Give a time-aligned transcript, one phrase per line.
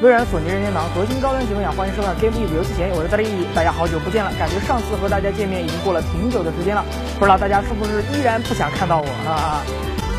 [0.00, 6.84] 微软、索尼、任天堂核心高端级分享，欢迎收看 Game Eve 游戏前，我是大力，大家好久不见了，感觉上次和大家见面已经过了挺久的时间了，
[7.20, 9.62] 不知道大家是不是依然不想看到我啊？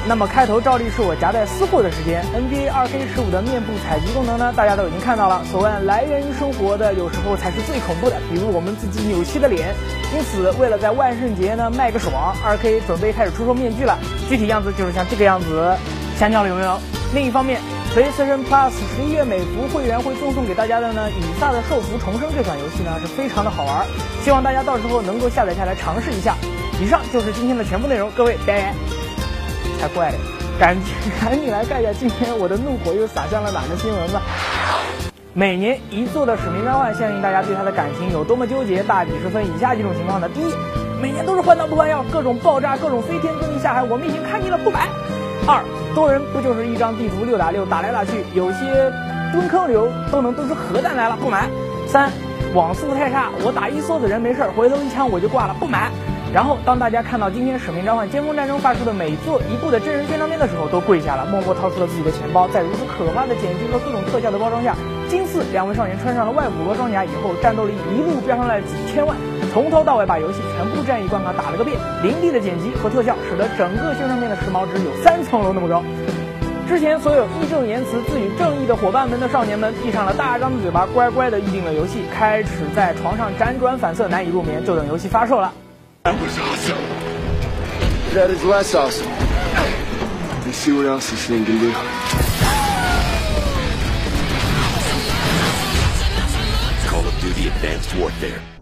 [0.07, 5.43] 那么开头照例是我夹带私货的时间，NBA 2K15 的面部采集功能呢，大家都已经看到了。
[5.52, 9.75] 所谓来源于生活的，有时候才是最恐怖的，比如我们自己扭曲的脸。
[10.16, 15.75] 因此，为了在万圣节呢卖个爽，2K 准备开始出售面具了，具体样子就是像这个样子，
[16.19, 16.78] 想尿了有没有？
[17.14, 17.61] 另一方面
[17.96, 23.87] ，PlayStation Plus 十一月美服会员会赠送给大家的呢，《以撒的受服重生》这款游戏呢是非常的好玩，
[24.21, 26.36] 希望大家到时候能够下载下来尝试一下。
[26.82, 28.73] 以上就是今天的全部内容，各位拜。
[29.79, 30.18] 太怪了，
[30.59, 34.22] 赶紧 赶紧来看一下今天我的怒火又洒向了哪个新闻吧。
[35.31, 40.53] 每年一做的《使命召唤》，相信大家对它的感情有多么纠结，大体是分以下几种情况的：第一，
[41.02, 44.81] 每年都是换汤不换药，各种爆炸，各种飞天遁地下海，我们已经看腻了，不买；
[45.49, 45.63] 二，
[45.95, 48.94] 多人不就是一张地图六打六，打来打去，有些
[49.33, 51.50] 蹲坑流都能蹲出核弹来了，不买；
[51.88, 52.11] 三，
[52.53, 55.89] 网速太差，我打一梭子人没事儿，回头一枪我就挂了，不买。
[56.31, 62.47] 然后，当大家看到今天《使命召唤：尖峰战争》发出的每做一部的真人宣传片的时候，都跪下了，默默掏出了自己的钱包。
[62.50, 64.75] 在如此可怕的剪辑和各种特效的包装下，
[65.09, 69.17] 金四两位少年穿上了外骨骼装甲以后，战斗力一路飙上来几千万，
[69.52, 71.78] 从头到尾把游戏全部战役关卡打了个遍。
[72.03, 75.83] 凌厉的剪辑和特效，使得整个宣传片的时髦值有三层楼那么高。
[76.67, 85.52] 之前所有义正言辞、自诩正义的伙伴们的少年们，闭上了大张的嘴巴，乖乖的预定了游戏，开始在床上辗转反侧，难以入眠，就等游戏发售了。
[86.03, 86.78] That was awesome.
[88.13, 89.08] That is less awesome.
[90.45, 91.72] Let's see what else this thing can do.
[96.88, 98.59] Call of Duty Advanced Warfare.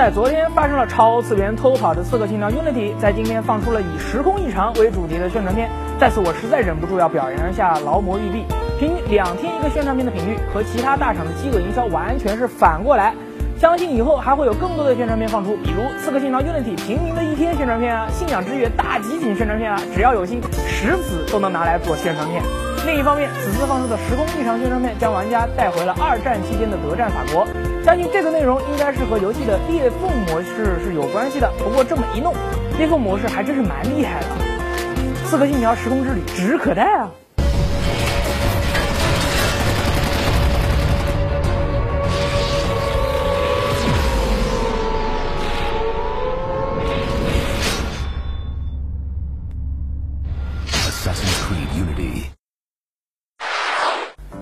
[0.00, 5.68] 在昨天发生了超次元偷跑的刺客信条 Unity，在今天放出了以时空异常为主题的宣传片。
[6.00, 8.46] 在此，我实在忍不住要表扬一下劳模育碧，
[8.78, 13.14] 平均两天一个宣传片的频率，和其他大厂的饥饿营销完全是反过来。
[13.58, 22.42] 相信以后还会有更多的宣传片放出，比如《刺客信条：Unity》平民的一天宣传片啊，《信仰之月》大集锦宣传片啊，只要有心，十子都能拿来做宣传片。
[22.86, 27.46] 另一方面，此次放出的时空异常宣传片将玩家带回了二战期间的德战法国，
[27.82, 31.50] 相信这个内容应该是和游戏的裂缝模式是有关系的。
[31.58, 32.34] 不过这么一弄，
[32.76, 34.26] 裂缝模式还真是蛮厉害的，
[35.26, 37.10] 《刺客信条：时空之旅》指日可待啊！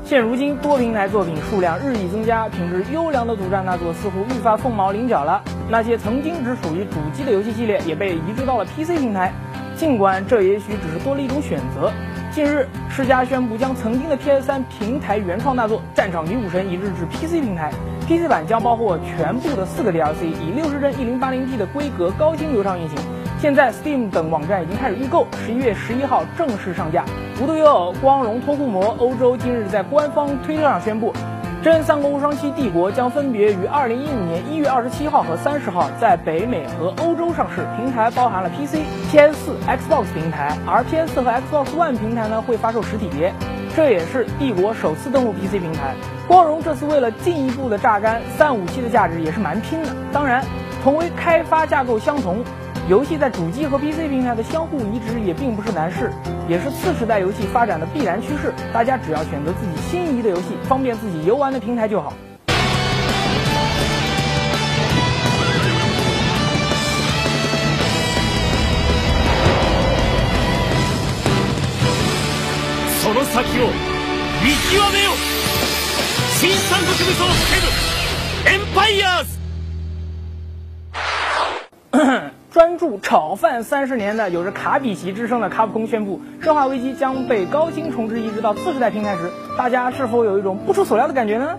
[0.09, 5.45] 现如今，多平台作品数量日益增加，品质优良的主战大作似乎愈发凤毛麟角了。
[5.69, 9.31] 那些曾经只属于主机的游戏系列，也被移植到了 PC 平台。
[9.77, 11.93] 尽管这也许只是多了一种选择。
[12.33, 17.71] 近日，世嘉宣布将曾经的 PS3 平台原创大作《战场女武神》移植至 PC 平台
[18.07, 22.97] ，PC 版将包括全部的四个 DLC，以六十帧 1080P 的规格高清流畅运行。
[23.41, 27.05] 现在，Steam 等网站已经开始预购，十一月十一号正式上架。
[27.41, 31.13] 无独有偶，光荣托库魔欧洲今日在官方推特上宣布，
[31.63, 37.65] 《真三国无双七帝国》将分别于二零一五年一月二十七号和三十号在北美和欧洲上市。
[37.77, 38.79] 平台包含了 PC、
[39.13, 39.33] PS4、
[39.69, 43.33] Xbox 平台，而 PS4 和 Xbox One 平台呢会发售实体碟。
[43.77, 45.95] 这也是帝国首次登陆 PC 平台。
[46.27, 49.91] 光荣这次为了进一步的榨干三五七的价值，也是蛮拼的。
[50.13, 50.45] 当然，
[50.83, 52.43] 同为开发架构相同。
[52.90, 56.12] 游戏在主机和 PC 平台的相互移植也并不是难事，
[56.50, 58.54] 也是次时代游戏发展的必然趋势。
[58.74, 62.14] 大家只要选择自己心仪的游戏，方便自己游玩的平台就好。
[73.04, 73.68] その先を
[74.42, 75.12] 見極めよ
[76.40, 79.37] 新三国武装セブエンパイアーズ。
[82.97, 91.59] 炒饭三十年的、有着卡比奇之称的卡普空宣布，《生化危机》将被高清重置移植到次世代平台时，大家是否有一种不出所料的感觉呢？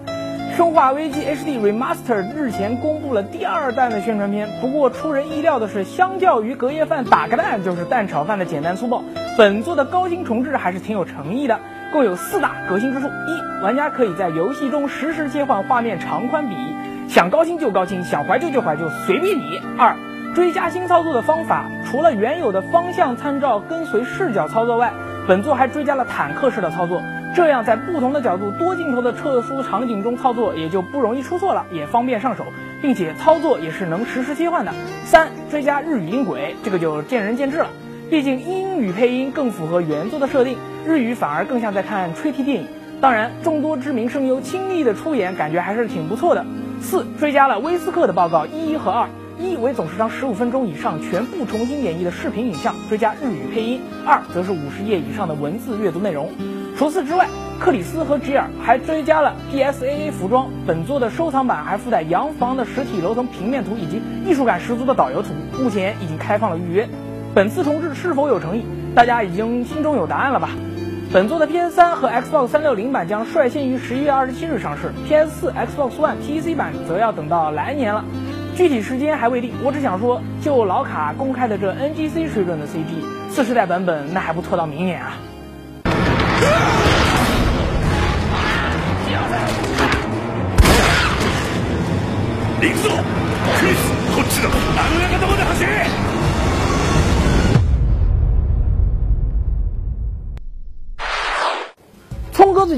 [0.57, 9.03] 《生化危机 HD Remaster》日前公布了第二弹的宣传片，不过出人意料的是，相较于隔夜饭打个蛋就是蛋炒饭的简单粗暴，
[9.37, 11.59] 本作的高清重置还是挺有诚意的，
[11.93, 16.55] 共有四大革新之处：一、玩家可以在游戏中实时切换画面长宽比，
[17.07, 19.95] 想高清就高清，想怀旧就怀旧，随便你；二、
[20.39, 24.93] 追加新操作的方法，除了原有的方向参照跟随视角操作外，
[25.27, 27.03] 本作还追加了坦克式的操作，
[27.35, 32.45] 这样在不同的角度、多镜头的特殊场景中操作也就不容易出错了，也方便上手，
[32.81, 34.71] 并且操作也是能实时切换的。
[35.03, 37.67] 三、追加日语音轨，这个就见仁见智了。
[38.09, 42.65] 毕竟英语配音更符合原作的设定，日语反而更像在看吹替电影。
[43.01, 46.45] 当然，众多知名声优亲历的出演，感觉还是挺不错的。
[46.79, 49.09] 四追加了威斯克的报告一和二，
[49.39, 56.29] 一为总时长十五分钟以上全部重新演绎的视频影像，追加日语配音；二则是五十页以上的文字阅读内容。
[56.77, 57.25] 除此之外，
[57.57, 60.49] 克里斯和吉尔还追加了 DSAA 服装。
[60.67, 66.89] 本作的收藏版还附带洋房的实体楼层平面图以及艺术感十足的导游图，目前已经开放了预约。
[67.33, 70.49] 本次重置是否有诚意，大家已经心中有答案了吧？
[71.13, 78.05] 本作的 PS3 和 Xbox 360版将率先于十一月二十七日上市，PS4、Xbox One、PC 版则要等到来年了。
[78.58, 85.16] 具体时间还未定，我只想说，就老卡公开的这 NGC 水准的 CG，次世代版本那还不拖到明年啊？
[92.60, 92.88] 行くぞ
[93.60, 96.07] クリスこっちだあの館まで走れ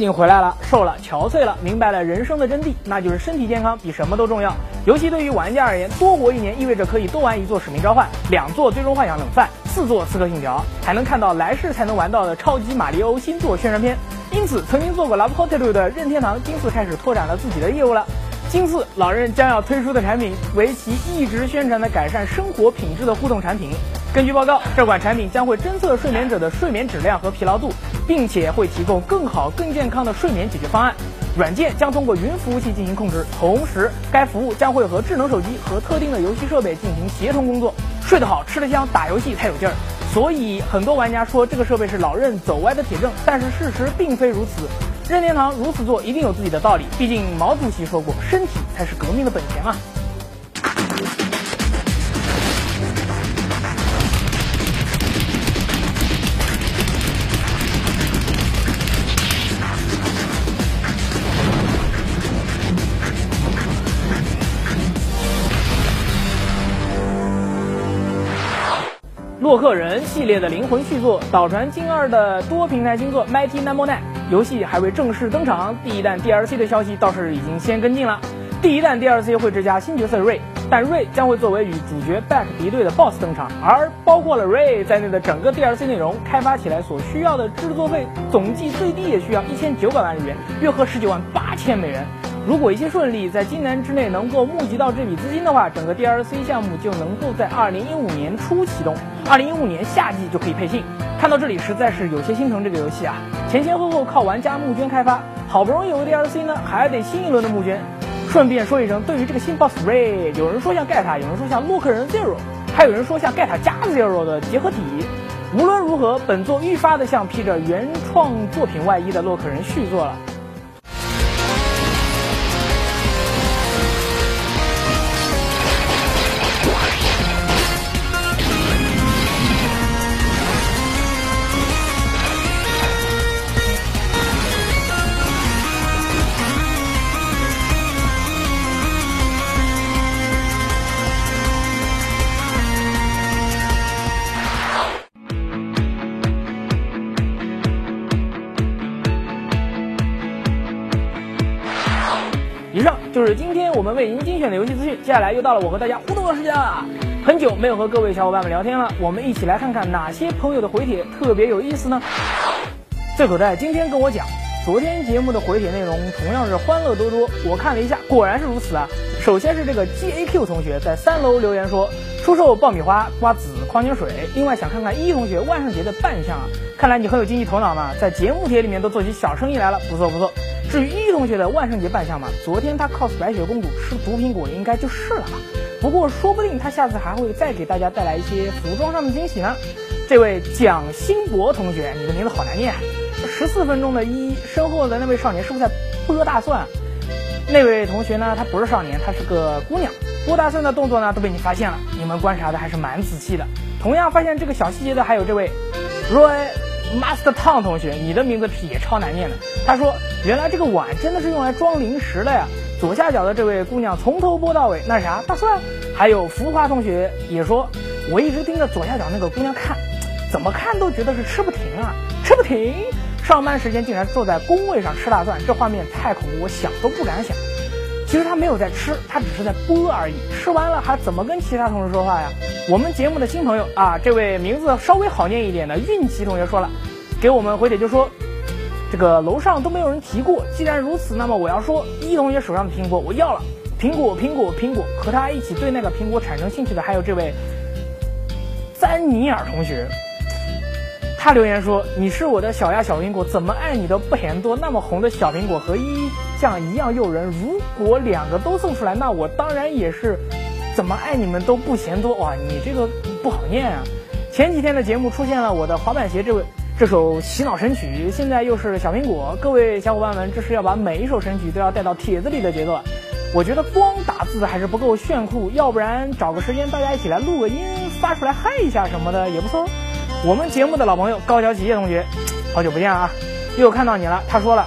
[0.02, 4.52] 聪哥最近回来了，瘦了，憔悴了，明白了人生的真谛，那就是身体健康比什么都重要。
[4.84, 13.96] 尤其对于玩家而言，多活一年意味着可以多玩一座《使命召唤》，两座《最终幻想冷饭》，四座《刺客信条》，还能看到来世才能玩到的超级马里奥新作宣传片。
[14.32, 18.04] 因此，曾经做过 Love Hotel 的任天堂今次开始拓展了自己的业务了。
[18.50, 23.70] 今次老任将要推出的产品为其一直宣传的改善生活品质的互动产品。
[24.14, 27.72] 根据报告，这款产品将会侦测睡眠者的睡眠质量和疲劳度。
[28.08, 30.94] 并且会提供更好、更健康的睡眠解决方案。
[31.38, 37.74] 软件将通过云服务器进行控制，同时该服务将会和智能手机和特定的游戏设备进行协同工作。
[38.04, 39.74] 睡得好，吃得香，打游戏才有劲儿。
[40.14, 44.68] 所以很多玩家说这个设备是老任走歪的铁证，但是事实并非如此。
[45.08, 49.74] 任天堂如此做一定有自己的道理，毕竟毛主席说过，身体才是革命的本钱啊。
[69.52, 73.98] 洛克人系列的灵魂续作，岛传金二的多平台新作《Mighty Number Nine》
[74.32, 78.18] 游戏还未正式登场，第一弹 DLC 的消息倒是已经先跟进了。
[78.62, 80.40] 第一弹 DLC 会追加新角色瑞，
[80.70, 92.06] 但瑞将会作为与主角 Back 敌对的 BOSS 登场，而包括了瑞在内的整个 DLC 内容开发起来所需要的制作费，总计最低也需要一千九百万日元，约合十九万八千美元。
[92.48, 98.96] 如果一切顺利，在今年之内能够募集到这笔资金的话，整个 DLC 项目就能够在二零一五年初启动，
[99.32, 100.84] 二零一五年夏季就可以配信。
[101.18, 103.16] 看到这里，实在是有些心疼这个游戏啊！
[103.50, 107.80] 前前后后靠玩家募捐开发，好不容易有个 DLC 呢，还得新一轮的募捐。
[108.28, 112.36] 顺便说一声，对于这个新 BOSS Ray，有人说像盖塔，有人说像洛克人 Zero，
[112.76, 114.76] 还有人说像盖塔加 Zero 的结合体。
[115.58, 120.14] 无论如何，本作愈发的像披着原创作品外衣的洛克人续作了。
[153.82, 156.86] 我们为您精选的游戏资讯，接下来又到了我和大家互动的时间了。
[157.26, 162.00] 很久没有和各位小伙伴们聊天了，我们一起来看看哪些朋友的回帖特别有意思呢？
[163.18, 164.24] 这口袋今天跟我讲，
[164.64, 168.88] 昨天节目的回帖内容同样是欢乐多多，我看了一下，果然是如此啊。
[169.20, 171.90] 首先是这个 G A Q 同学在三楼留言说，
[172.24, 176.46] 出售爆米花、瓜子、矿泉水，另外想看看一同学万圣节的扮相啊，
[176.78, 180.32] 看来你很有经济头脑嘛，在节目帖里面都做起小生意来了，不错不错。
[180.72, 185.32] 至于一同学的万圣节扮相嘛，昨天他 cos 白雪公主吃毒苹果，应该就是了吧。
[185.82, 189.54] 不过说不定他下次还会再给大家带来一些服装上的惊喜呢。
[190.08, 192.74] 这位蒋新博同学，你的名字好难念。
[193.28, 195.70] 十四分钟的一身后的那位少年是不是在
[196.08, 196.66] 剥大蒜？
[197.52, 199.92] 那位同学呢，他不是少年，他是个姑娘。
[200.26, 203.46] 剥大蒜的动作呢都被你发现了，你们观察的还是蛮仔细的。
[203.82, 205.52] 同样发现这个小细节的还有这位
[206.14, 206.48] Roy
[207.02, 209.36] Master Town 同学，你的名字也超难念的。
[209.72, 209.96] 他说。
[210.24, 212.46] 原来这个碗真的是用来装零食的呀！
[212.80, 215.60] 左下角的这位姑娘从头播到尾，那是啥大蒜？
[215.96, 217.68] 还有浮华同学也说，
[218.12, 219.76] 我一直盯着左下角那个姑娘看，
[220.32, 222.72] 怎么看都觉得是吃不停啊，吃不停！
[223.24, 227.36] 上班时间竟然坐在工位上吃大蒜，这画面太恐怖，我想都不敢想。
[228.06, 230.14] 其实他没有在吃，他只是在播而已。
[230.40, 232.30] 吃完了还怎么跟其他同事说话呀？
[232.70, 236.70] 我们节目的新朋友啊，这位名字稍微好念一点的运气同学说了，
[237.20, 238.08] 给我们回帖就说，
[238.92, 240.44] 这个楼上都没有人提过。
[240.54, 243.42] 既然如此，那么我要说，一同学手上的苹果我要了，
[243.80, 244.84] 苹果苹果苹果。
[245.02, 247.34] 和他一起对那个苹果产生兴趣的还有这位
[248.78, 249.88] 詹尼尔同学。
[251.18, 254.58] 他留言说：“你是我的小呀小苹果，怎么爱你都不嫌多。
[254.58, 260.18] 那么红的小苹果和一酱一样诱人，如果两个都送出来，那我当然也是
[260.76, 262.16] 怎么爱你们都不嫌多。
[262.16, 262.90] 哇，你这个
[263.22, 263.84] 不好念啊！
[264.34, 266.44] 前几天的节目出现了我的滑板鞋这位
[266.82, 269.38] 这首洗脑神曲，现在又是小苹果。
[269.40, 272.82] 各位小伙伴们，这是要把每一首神曲都要带到帖子里的节奏。
[273.36, 277.64] 我觉得光打字还是不够炫酷，要不然找个时间大家一起来录个音
[278.02, 279.68] 发出来嗨一下什么的也不错。”
[280.26, 282.04] 我们节目的老朋友高桥启业同学，
[282.56, 283.12] 好久不见啊！
[283.60, 284.24] 又看到你了。
[284.28, 284.66] 他说了，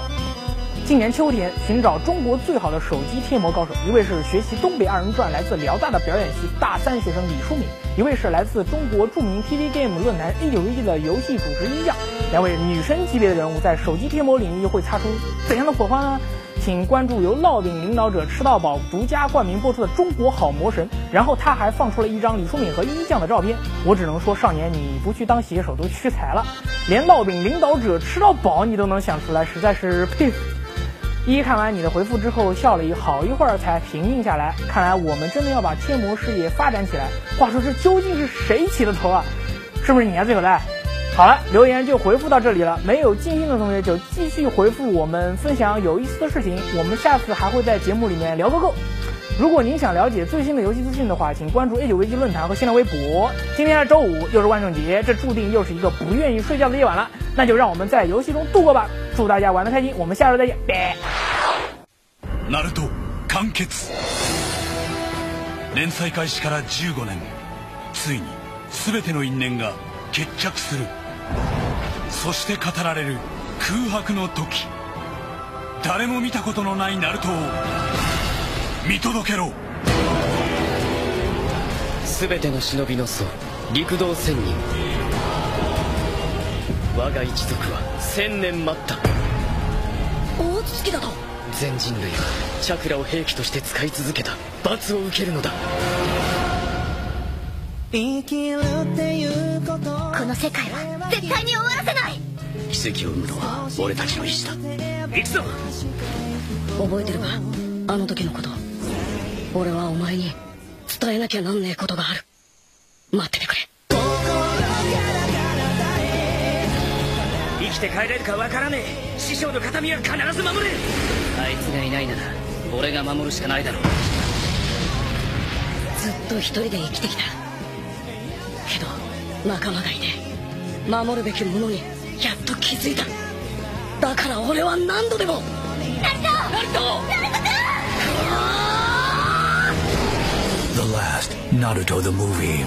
[0.86, 7.64] 今年秋天寻找中国最好的手机贴膜高手，一位是学习东北二人转来自辽大的表演系大三学生李淑敏，
[7.96, 11.96] 一位是来自中国著名 TV Game 论坛 A 九一 G 的游戏主持一将。
[12.32, 15.04] 两位女神级别的人物在手机贴膜领域会擦出
[15.48, 16.20] 怎样的火花呢？
[16.60, 23.56] 请关注由烙饼领导者吃到饱独家冠名播出的《中国好魔神》，然后他还放出了一张李淑敏和一酱的照片。
[23.86, 26.44] 我只能说，少年你不去当写手都屈才了，
[26.90, 30.36] 连烙饼领导者吃到饱你都能想出来，实在是佩服。
[31.26, 34.54] 一看完你的回复之后，笑了一好一会儿才平静下来。
[34.69, 37.04] 看来我们真的要把贴膜事业发展起来。
[37.38, 39.25] 话说这究竟是谁起的头啊？
[39.83, 40.61] 是不是你啊，最有赖？
[41.16, 42.78] 好了，留言就回复到这里了。
[42.85, 46.59] 没有尽兴的同学就继续回复我们，分享有意思的事情。
[46.76, 48.75] 我们下次还会在节目里面聊个够。
[49.40, 53.31] 如果您想了解最新的游戏资讯的话，请关注 A 九危机论坛和新浪微博。
[53.57, 57.09] 今天是周五，又是万圣节，这注定又是一个不愿意睡觉的夜晚了。
[57.35, 58.90] 那就让我们在游戏中度过吧。
[59.16, 60.56] 祝大家玩的开心，我们下周再见。
[60.66, 60.97] 拜。
[62.50, 62.83] ナルト
[63.28, 63.92] 完結。
[65.75, 67.16] 連載開始から15年。
[67.92, 68.25] ついに
[68.71, 69.73] 全ての因縁が
[70.11, 70.85] 決着する。
[72.11, 73.18] そして語られる
[73.61, 74.66] 空白の時。
[75.85, 77.30] 誰も見たことのないナルトを
[78.88, 79.52] 見届けろ。
[82.04, 83.25] 全ての忍びの祖
[83.73, 84.54] 陸道仙人
[86.96, 88.94] 我が一族は千年待った。
[90.40, 91.08] 大月だと。
[91.60, 92.10] 全人類は
[92.62, 94.36] チャクラを兵器として使い続けた。
[94.62, 95.50] 罰を受けるのだ。
[95.50, 95.56] こ
[97.96, 98.22] の
[100.34, 102.20] 世界は絶対に終わらせない。
[102.70, 104.52] 奇跡を生むのは俺たちの意志だ。
[104.52, 105.42] 行くぞ。
[106.78, 107.26] 覚えてるか？
[107.88, 108.50] あの時のこと。
[109.54, 110.30] 俺はお前に
[111.00, 112.24] 伝えなきゃなんねえことがある。
[113.12, 113.68] 待っててくれ
[117.75, 118.85] きて帰れるかわからね
[119.16, 119.19] え。
[119.19, 120.71] 師匠の形見は必ず守れ
[121.40, 122.21] あいつがいないなら
[122.73, 123.83] 俺が守るしかないだろう。
[126.00, 127.23] ずっと一人で生きてきた。
[128.69, 128.87] けど
[129.49, 130.07] 仲間がいて
[130.88, 131.78] 守るべきものに
[132.23, 133.04] やっと気づいた。
[134.00, 135.43] だから俺は何度でも。
[136.00, 136.31] ナルト！
[136.52, 137.95] ナルトナルト
[140.75, 142.64] The last Naruto the movie